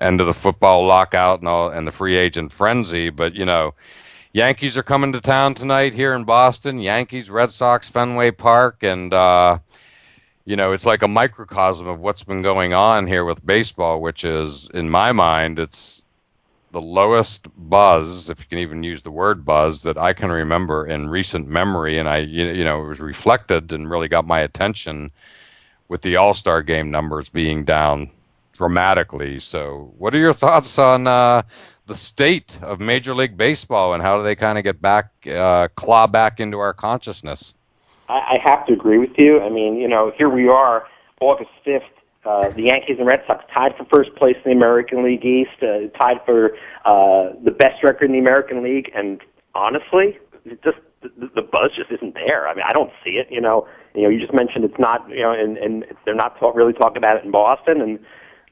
[0.00, 3.10] end of the football lockout and all, and the free agent frenzy.
[3.10, 3.74] But you know,
[4.32, 6.78] Yankees are coming to town tonight here in Boston.
[6.78, 9.58] Yankees, Red Sox, Fenway Park, and uh,
[10.46, 14.24] you know, it's like a microcosm of what's been going on here with baseball, which
[14.24, 16.04] is, in my mind, it's
[16.70, 20.86] the lowest buzz, if you can even use the word buzz, that I can remember
[20.86, 21.98] in recent memory.
[21.98, 25.10] And I, you know, it was reflected and really got my attention
[25.88, 28.10] with the All Star game numbers being down
[28.52, 29.40] dramatically.
[29.40, 31.42] So, what are your thoughts on uh,
[31.86, 35.66] the state of Major League Baseball and how do they kind of get back, uh,
[35.74, 37.54] claw back into our consciousness?
[38.08, 39.40] I, I have to agree with you.
[39.40, 40.86] I mean, you know, here we are,
[41.20, 41.82] August 5th.
[42.24, 45.62] Uh, the Yankees and Red Sox tied for first place in the American League East,
[45.62, 49.20] uh, tied for uh, the best record in the American League, and
[49.54, 52.48] honestly, it just the, the buzz just isn't there.
[52.48, 53.28] I mean, I don't see it.
[53.30, 56.36] You know, you know, you just mentioned it's not, you know, and and they're not
[56.40, 58.00] talk, really talking about it in Boston, and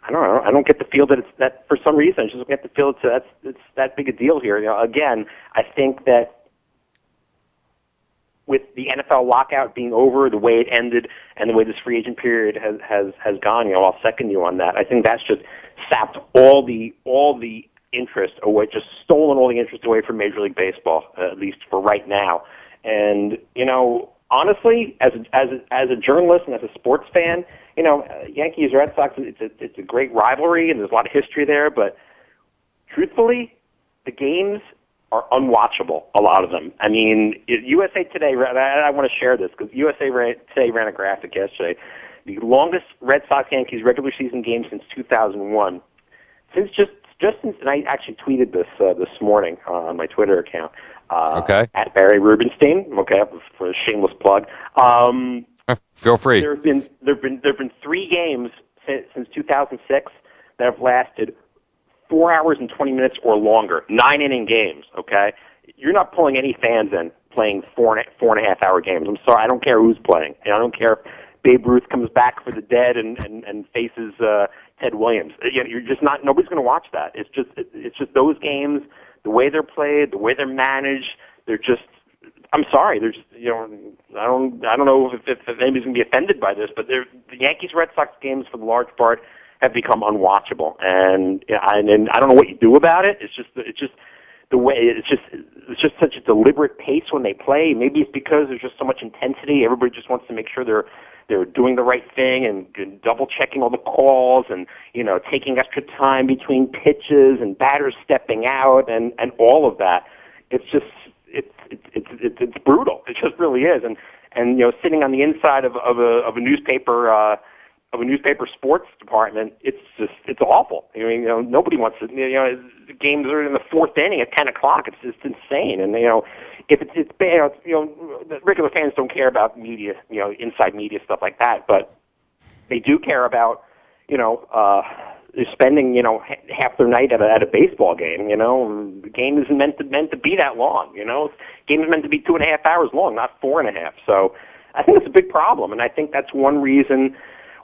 [0.07, 0.41] I don't know.
[0.45, 2.25] I don't get the feel that it's that for some reason.
[2.25, 4.59] I just don't get the feel it's that's it's that big a deal here.
[4.59, 6.44] You know, again, I think that
[8.47, 11.99] with the NFL lockout being over, the way it ended, and the way this free
[11.99, 14.77] agent period has has has gone, you know, I'll second you on that.
[14.77, 15.43] I think that's just
[15.89, 20.41] sapped all the all the interest away, just stolen all the interest away from Major
[20.41, 22.43] League Baseball, uh, at least for right now.
[22.85, 27.45] And you know, honestly, as as as a journalist and as a sports fan,
[27.77, 30.95] you know, uh, Yankees Red Sox, it's a it's a great rivalry, and there's a
[30.95, 31.71] lot of history there.
[31.71, 31.97] But
[32.93, 33.55] truthfully,
[34.05, 34.61] the games
[35.15, 36.05] are unwatchable.
[36.15, 36.73] A lot of them.
[36.81, 38.35] I mean, USA Today.
[38.35, 40.11] I, I want to share this because USA
[40.55, 41.79] Today ran a graphic yesterday.
[42.27, 45.81] The longest Red Sox Yankees regular season game since 2001.
[46.55, 46.91] Since just
[47.21, 50.73] just since, and I actually tweeted this uh, this morning uh, on my Twitter account.
[51.11, 51.69] Uh, okay.
[51.75, 52.87] At Barry Rubenstein.
[52.99, 53.21] Okay,
[53.57, 54.47] for a shameless plug.
[54.81, 55.47] Um,
[55.95, 56.41] Feel free.
[56.41, 58.51] There have been there have been there have been three games
[58.87, 60.13] since, since 2006
[60.59, 61.35] that have lasted
[62.09, 65.33] four hours and 20 minutes or longer, nine inning games, okay?
[65.77, 69.07] You're not pulling any fans in playing four and, four and a half hour games.
[69.09, 70.35] I'm sorry, I don't care who's playing.
[70.45, 70.99] I don't care if
[71.43, 74.47] Babe Ruth comes back for the dead and, and, and faces uh,
[74.81, 75.33] Ted Williams.
[75.43, 77.13] You're just not, nobody's going to watch that.
[77.15, 78.83] It's just, it's just those games,
[79.25, 81.83] the way they're played, the way they're managed, they're just,
[82.53, 83.01] I'm sorry.
[83.01, 83.69] There's, you know,
[84.19, 86.71] I don't, I don't know if, if, if anybody's going to be offended by this,
[86.75, 87.05] but the
[87.39, 89.21] Yankees Red Sox games, for the large part,
[89.65, 93.19] have become unwatchable, and and, and I don't know what you do about it.
[93.21, 93.93] It's just it's just
[94.51, 95.23] the way it's just
[95.69, 97.75] it's just such a deliberate pace when they play.
[97.75, 99.65] Maybe it's because there's just so much intensity.
[99.65, 100.85] Everybody just wants to make sure they're
[101.29, 102.67] they're doing the right thing and,
[103.03, 107.95] double checking all the calls and you know taking extra time between pitches and batters
[108.05, 110.05] stepping out and and all of that.
[110.51, 110.87] It's just
[111.27, 113.03] it's it's it's it's, it's brutal.
[113.09, 113.83] It just really is.
[113.85, 113.97] And
[114.33, 117.11] and you know sitting on the inside of of a of a newspaper.
[117.11, 117.37] uh
[117.95, 120.87] of a newspaper sports department, it's just it's awful.
[120.95, 122.13] I mean, you know, nobody wants to.
[122.13, 122.63] You know,
[123.01, 124.89] games are in the fourth inning at ten o'clock.
[124.89, 125.81] It's just insane.
[125.81, 126.25] And you know,
[126.69, 130.35] if it's it's bad, you know, the regular fans don't care about media, you know,
[130.39, 131.97] inside media stuff like that, but
[132.69, 133.63] they do care about,
[134.09, 134.83] you know, uh,
[135.53, 138.29] spending you know half their night at a, at a baseball game.
[138.29, 140.93] You know, the game isn't meant to meant to be that long.
[140.97, 143.41] You know, the game is meant to be two and a half hours long, not
[143.41, 143.95] four and a half.
[144.05, 144.35] So.
[144.77, 147.15] I think it's a big problem, and I think that's one reason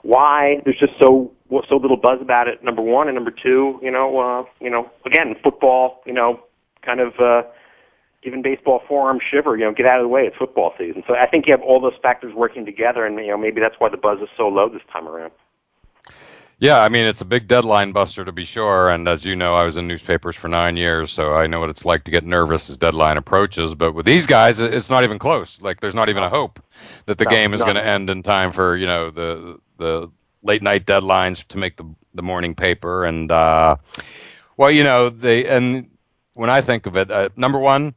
[0.03, 1.31] why there's just so
[1.69, 2.63] so little buzz about it.
[2.63, 6.39] Number one, and number two, you know, uh, you know, again, football, you know,
[6.83, 7.43] kind of uh,
[8.23, 9.57] giving baseball a forearm shiver.
[9.57, 10.21] You know, get out of the way.
[10.23, 11.03] It's football season.
[11.07, 13.75] So I think you have all those factors working together, and you know, maybe that's
[13.79, 15.31] why the buzz is so low this time around.
[16.59, 19.55] Yeah, I mean it's a big deadline buster to be sure, and as you know,
[19.55, 22.23] I was in newspapers for nine years, so I know what it's like to get
[22.23, 23.75] nervous as deadline approaches.
[23.75, 25.61] But with these guys, it's not even close.
[25.61, 26.59] Like there's not even a hope
[27.07, 30.11] that the No, game is going to end in time for you know the the
[30.43, 33.03] late night deadlines to make the the morning paper.
[33.05, 33.77] And uh,
[34.57, 35.89] well, you know they and
[36.33, 37.95] when I think of it, uh, number one,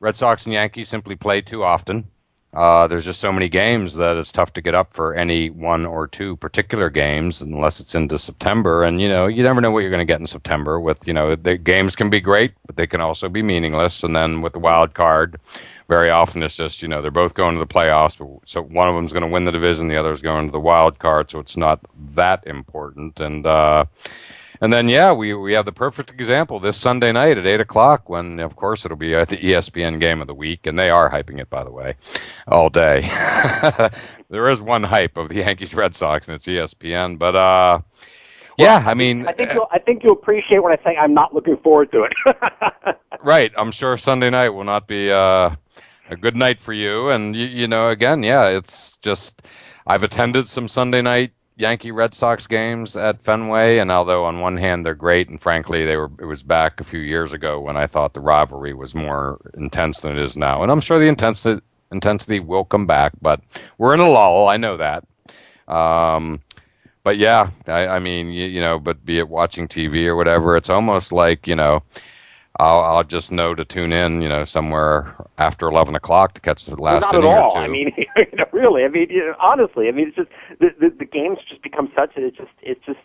[0.00, 2.10] Red Sox and Yankees simply play too often.
[2.54, 5.84] Uh, there's just so many games that it's tough to get up for any one
[5.84, 8.84] or two particular games unless it's into September.
[8.84, 11.12] And, you know, you never know what you're going to get in September with, you
[11.12, 14.04] know, the games can be great, but they can also be meaningless.
[14.04, 15.40] And then with the wild card,
[15.88, 18.16] very often it's just, you know, they're both going to the playoffs.
[18.16, 20.60] But, so one of them's going to win the division, the other's going to the
[20.60, 21.32] wild card.
[21.32, 21.80] So it's not
[22.14, 23.20] that important.
[23.20, 23.86] And, uh,
[24.64, 28.08] and then, yeah, we, we have the perfect example this Sunday night at 8 o'clock
[28.08, 30.66] when, of course, it'll be uh, the ESPN game of the week.
[30.66, 31.96] And they are hyping it, by the way,
[32.48, 33.02] all day.
[34.30, 37.18] there is one hype of the Yankees Red Sox, and it's ESPN.
[37.18, 37.80] But, uh,
[38.56, 41.34] yeah, I mean, I think you'll I think you'll appreciate when I say I'm not
[41.34, 42.96] looking forward to it.
[43.22, 43.52] right.
[43.58, 45.56] I'm sure Sunday night will not be uh,
[46.08, 47.10] a good night for you.
[47.10, 49.46] And, you, you know, again, yeah, it's just,
[49.86, 54.56] I've attended some Sunday night Yankee Red Sox games at Fenway, and although on one
[54.56, 57.76] hand they're great, and frankly they were, it was back a few years ago when
[57.76, 61.06] I thought the rivalry was more intense than it is now, and I'm sure the
[61.06, 61.60] intensity
[61.92, 63.40] intensity will come back, but
[63.78, 64.48] we're in a lull.
[64.48, 65.04] I know that.
[65.72, 66.40] Um,
[67.04, 70.56] but yeah, I, I mean, you, you know, but be it watching TV or whatever,
[70.56, 71.84] it's almost like you know,
[72.60, 76.66] I'll, I'll just know to tune in, you know, somewhere after eleven o'clock to catch
[76.66, 77.50] the last not inning at all.
[77.50, 77.58] or two.
[77.58, 78.84] I mean, you know, really.
[78.84, 79.88] I mean, you know, honestly.
[79.88, 80.28] I mean, it's just
[80.60, 82.14] the, the the games just become such.
[82.14, 82.98] That it's just it's just.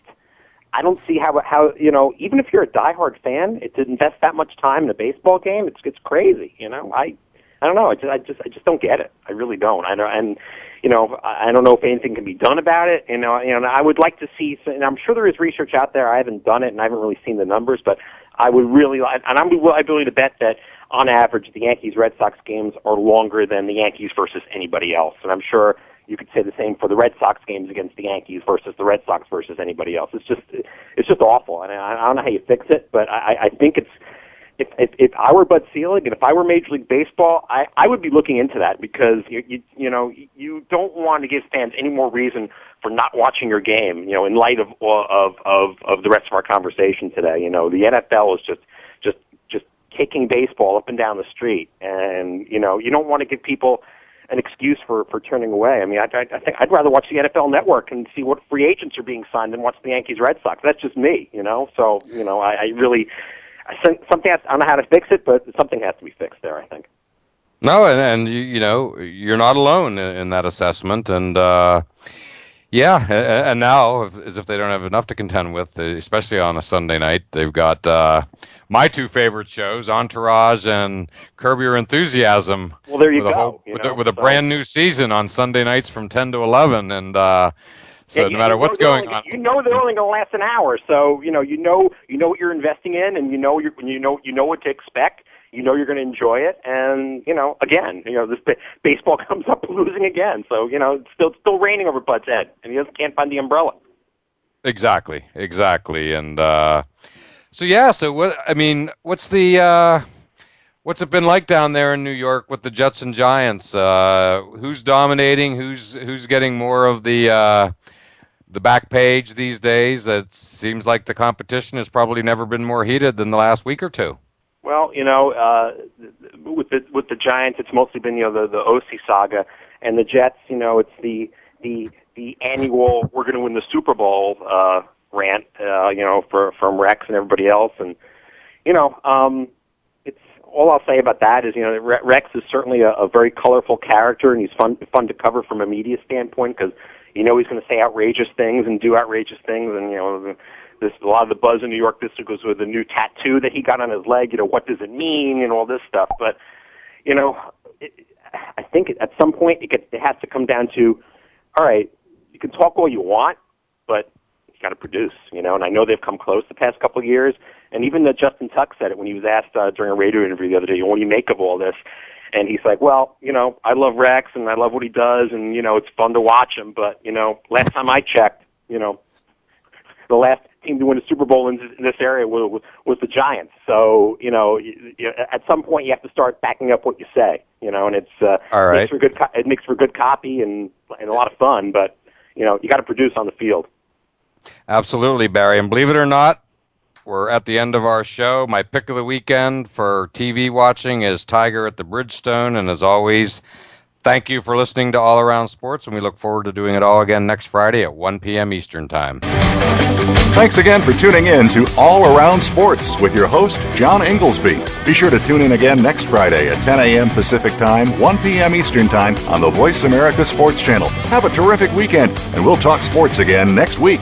[0.72, 3.82] I don't see how how you know even if you're a diehard fan, it to
[3.82, 6.54] invest that much time in a baseball game, it's it's crazy.
[6.58, 7.16] You know, I
[7.60, 7.90] I don't know.
[7.90, 9.10] I just I just I just don't get it.
[9.28, 9.84] I really don't.
[9.84, 10.38] I know and
[10.84, 13.04] you know I I don't know if anything can be done about it.
[13.08, 14.58] You know, you know I would like to see.
[14.64, 16.12] And I'm sure there is research out there.
[16.12, 17.98] I haven't done it and I haven't really seen the numbers, but
[18.40, 19.22] I would really like.
[19.26, 20.56] And I'm I'm willing to bet that
[20.90, 25.14] on average the Yankees Red Sox games are longer than the Yankees versus anybody else.
[25.22, 25.76] And I'm sure
[26.06, 28.84] you could say the same for the Red Sox games against the Yankees versus the
[28.84, 30.10] Red Sox versus anybody else.
[30.12, 30.42] It's just
[30.96, 33.48] it's just awful, and I, I don't know how you fix it, but I, I
[33.50, 33.90] think it's
[34.60, 37.66] if, if if I were Bud Selig and if I were Major League Baseball, I
[37.76, 41.28] I would be looking into that because you you you know you don't want to
[41.28, 42.50] give fans any more reason
[42.82, 44.04] for not watching your game.
[44.04, 47.50] You know, in light of of of of the rest of our conversation today, you
[47.50, 48.60] know, the NFL is just
[49.02, 49.16] just
[49.48, 53.26] just kicking baseball up and down the street, and you know you don't want to
[53.26, 53.82] give people
[54.28, 55.80] an excuse for for turning away.
[55.82, 58.40] I mean, I, I, I think I'd rather watch the NFL Network and see what
[58.48, 60.60] free agents are being signed than watch the Yankees Red Sox.
[60.62, 61.70] That's just me, you know.
[61.76, 63.08] So you know, I, I really
[63.66, 66.04] I think something has, I don't know how to fix it, but something has to
[66.04, 66.58] be fixed there.
[66.58, 66.86] I think.
[67.62, 71.82] No, and, and you, you know you're not alone in, in that assessment, and uh,
[72.70, 76.38] yeah, a- and now if- as if they don't have enough to contend with, especially
[76.38, 78.22] on a Sunday night, they've got uh,
[78.70, 82.74] my two favorite shows, Entourage and Curb Your Enthusiasm.
[82.88, 84.48] Well, there you with A go, whole, you with, know, a, with a so- brand
[84.48, 87.50] new season on Sunday nights from ten to eleven, and uh,
[88.10, 90.34] so Yeah, no matter what's going only, on, you know they're only going to last
[90.34, 90.78] an hour.
[90.84, 93.70] So you know you know you know what you're investing in, and you know you
[93.84, 95.22] you know you know what to expect.
[95.52, 98.56] You know you're going to enjoy it, and you know again, you know this ba-
[98.82, 100.42] baseball comes up losing again.
[100.48, 103.14] So you know it's still it's still raining over Bud's head, and he just can't
[103.14, 103.74] find the umbrella.
[104.64, 106.82] Exactly, exactly, and uh,
[107.52, 107.92] so yeah.
[107.92, 108.36] So what?
[108.44, 110.00] I mean, what's the uh,
[110.82, 113.72] what's it been like down there in New York with the Jets and Giants?
[113.72, 115.56] Uh, who's dominating?
[115.56, 117.72] Who's who's getting more of the uh,
[118.50, 120.06] the back page these days?
[120.06, 123.82] It seems like the competition has probably never been more heated than the last week
[123.82, 124.18] or two.
[124.62, 125.72] Well, you know, uh,
[126.44, 129.46] with the with the Giants, it's mostly been you know the the Osi saga,
[129.80, 131.30] and the Jets, you know, it's the
[131.62, 134.82] the the annual we're going to win the Super Bowl uh,
[135.12, 137.96] rant, uh, you know, for from Rex and everybody else, and
[138.66, 139.48] you know, um,
[140.04, 143.30] it's all I'll say about that is you know Rex is certainly a, a very
[143.30, 146.72] colorful character, and he's fun fun to cover from a media standpoint because
[147.14, 150.36] you know he's going to say outrageous things and do outrageous things, and you know
[150.80, 153.40] this a lot of the buzz in New York this was with the new tattoo
[153.40, 154.32] that he got on his leg.
[154.32, 156.36] You know what does it mean and all this stuff, but
[157.04, 157.36] you know
[157.80, 158.06] it,
[158.56, 161.00] I think at some point it, gets, it has to come down to,
[161.58, 161.90] all right,
[162.32, 163.38] you can talk all you want,
[163.86, 164.10] but
[164.48, 165.54] you got to produce, you know.
[165.54, 167.34] And I know they've come close the past couple of years,
[167.72, 170.24] and even the Justin Tuck said it when he was asked uh, during a radio
[170.24, 171.74] interview the other day, "What do you make of all this?"
[172.32, 175.30] And he's like, "Well, you know, I love Rex and I love what he does,
[175.32, 176.72] and you know, it's fun to watch him.
[176.72, 179.00] But you know, last time I checked, you know,
[180.08, 183.52] the last team to win a Super Bowl in this, area was, was the Giants.
[183.66, 184.60] So you know,
[185.32, 187.42] at some point you have to start backing up what you say.
[187.60, 188.76] You know, and it's uh, All right.
[188.76, 189.16] makes for good.
[189.16, 190.70] Co- it makes for good copy and
[191.00, 191.72] and a lot of fun.
[191.72, 191.96] But
[192.34, 193.66] you know, you got to produce on the field.
[194.68, 195.58] Absolutely, Barry.
[195.58, 196.42] And believe it or not,
[197.10, 198.46] we're at the end of our show.
[198.48, 202.56] My pick of the weekend for TV watching is Tiger at the Bridgestone.
[202.56, 203.42] And as always,
[204.02, 205.88] thank you for listening to All Around Sports.
[205.88, 208.52] And we look forward to doing it all again next Friday at 1 p.m.
[208.52, 209.18] Eastern Time.
[210.32, 214.86] Thanks again for tuning in to All Around Sports with your host, John Ingoldsby.
[214.86, 217.10] Be sure to tune in again next Friday at 10 a.m.
[217.10, 218.54] Pacific Time, 1 p.m.
[218.54, 220.88] Eastern Time on the Voice America Sports Channel.
[221.10, 224.00] Have a terrific weekend, and we'll talk sports again next week.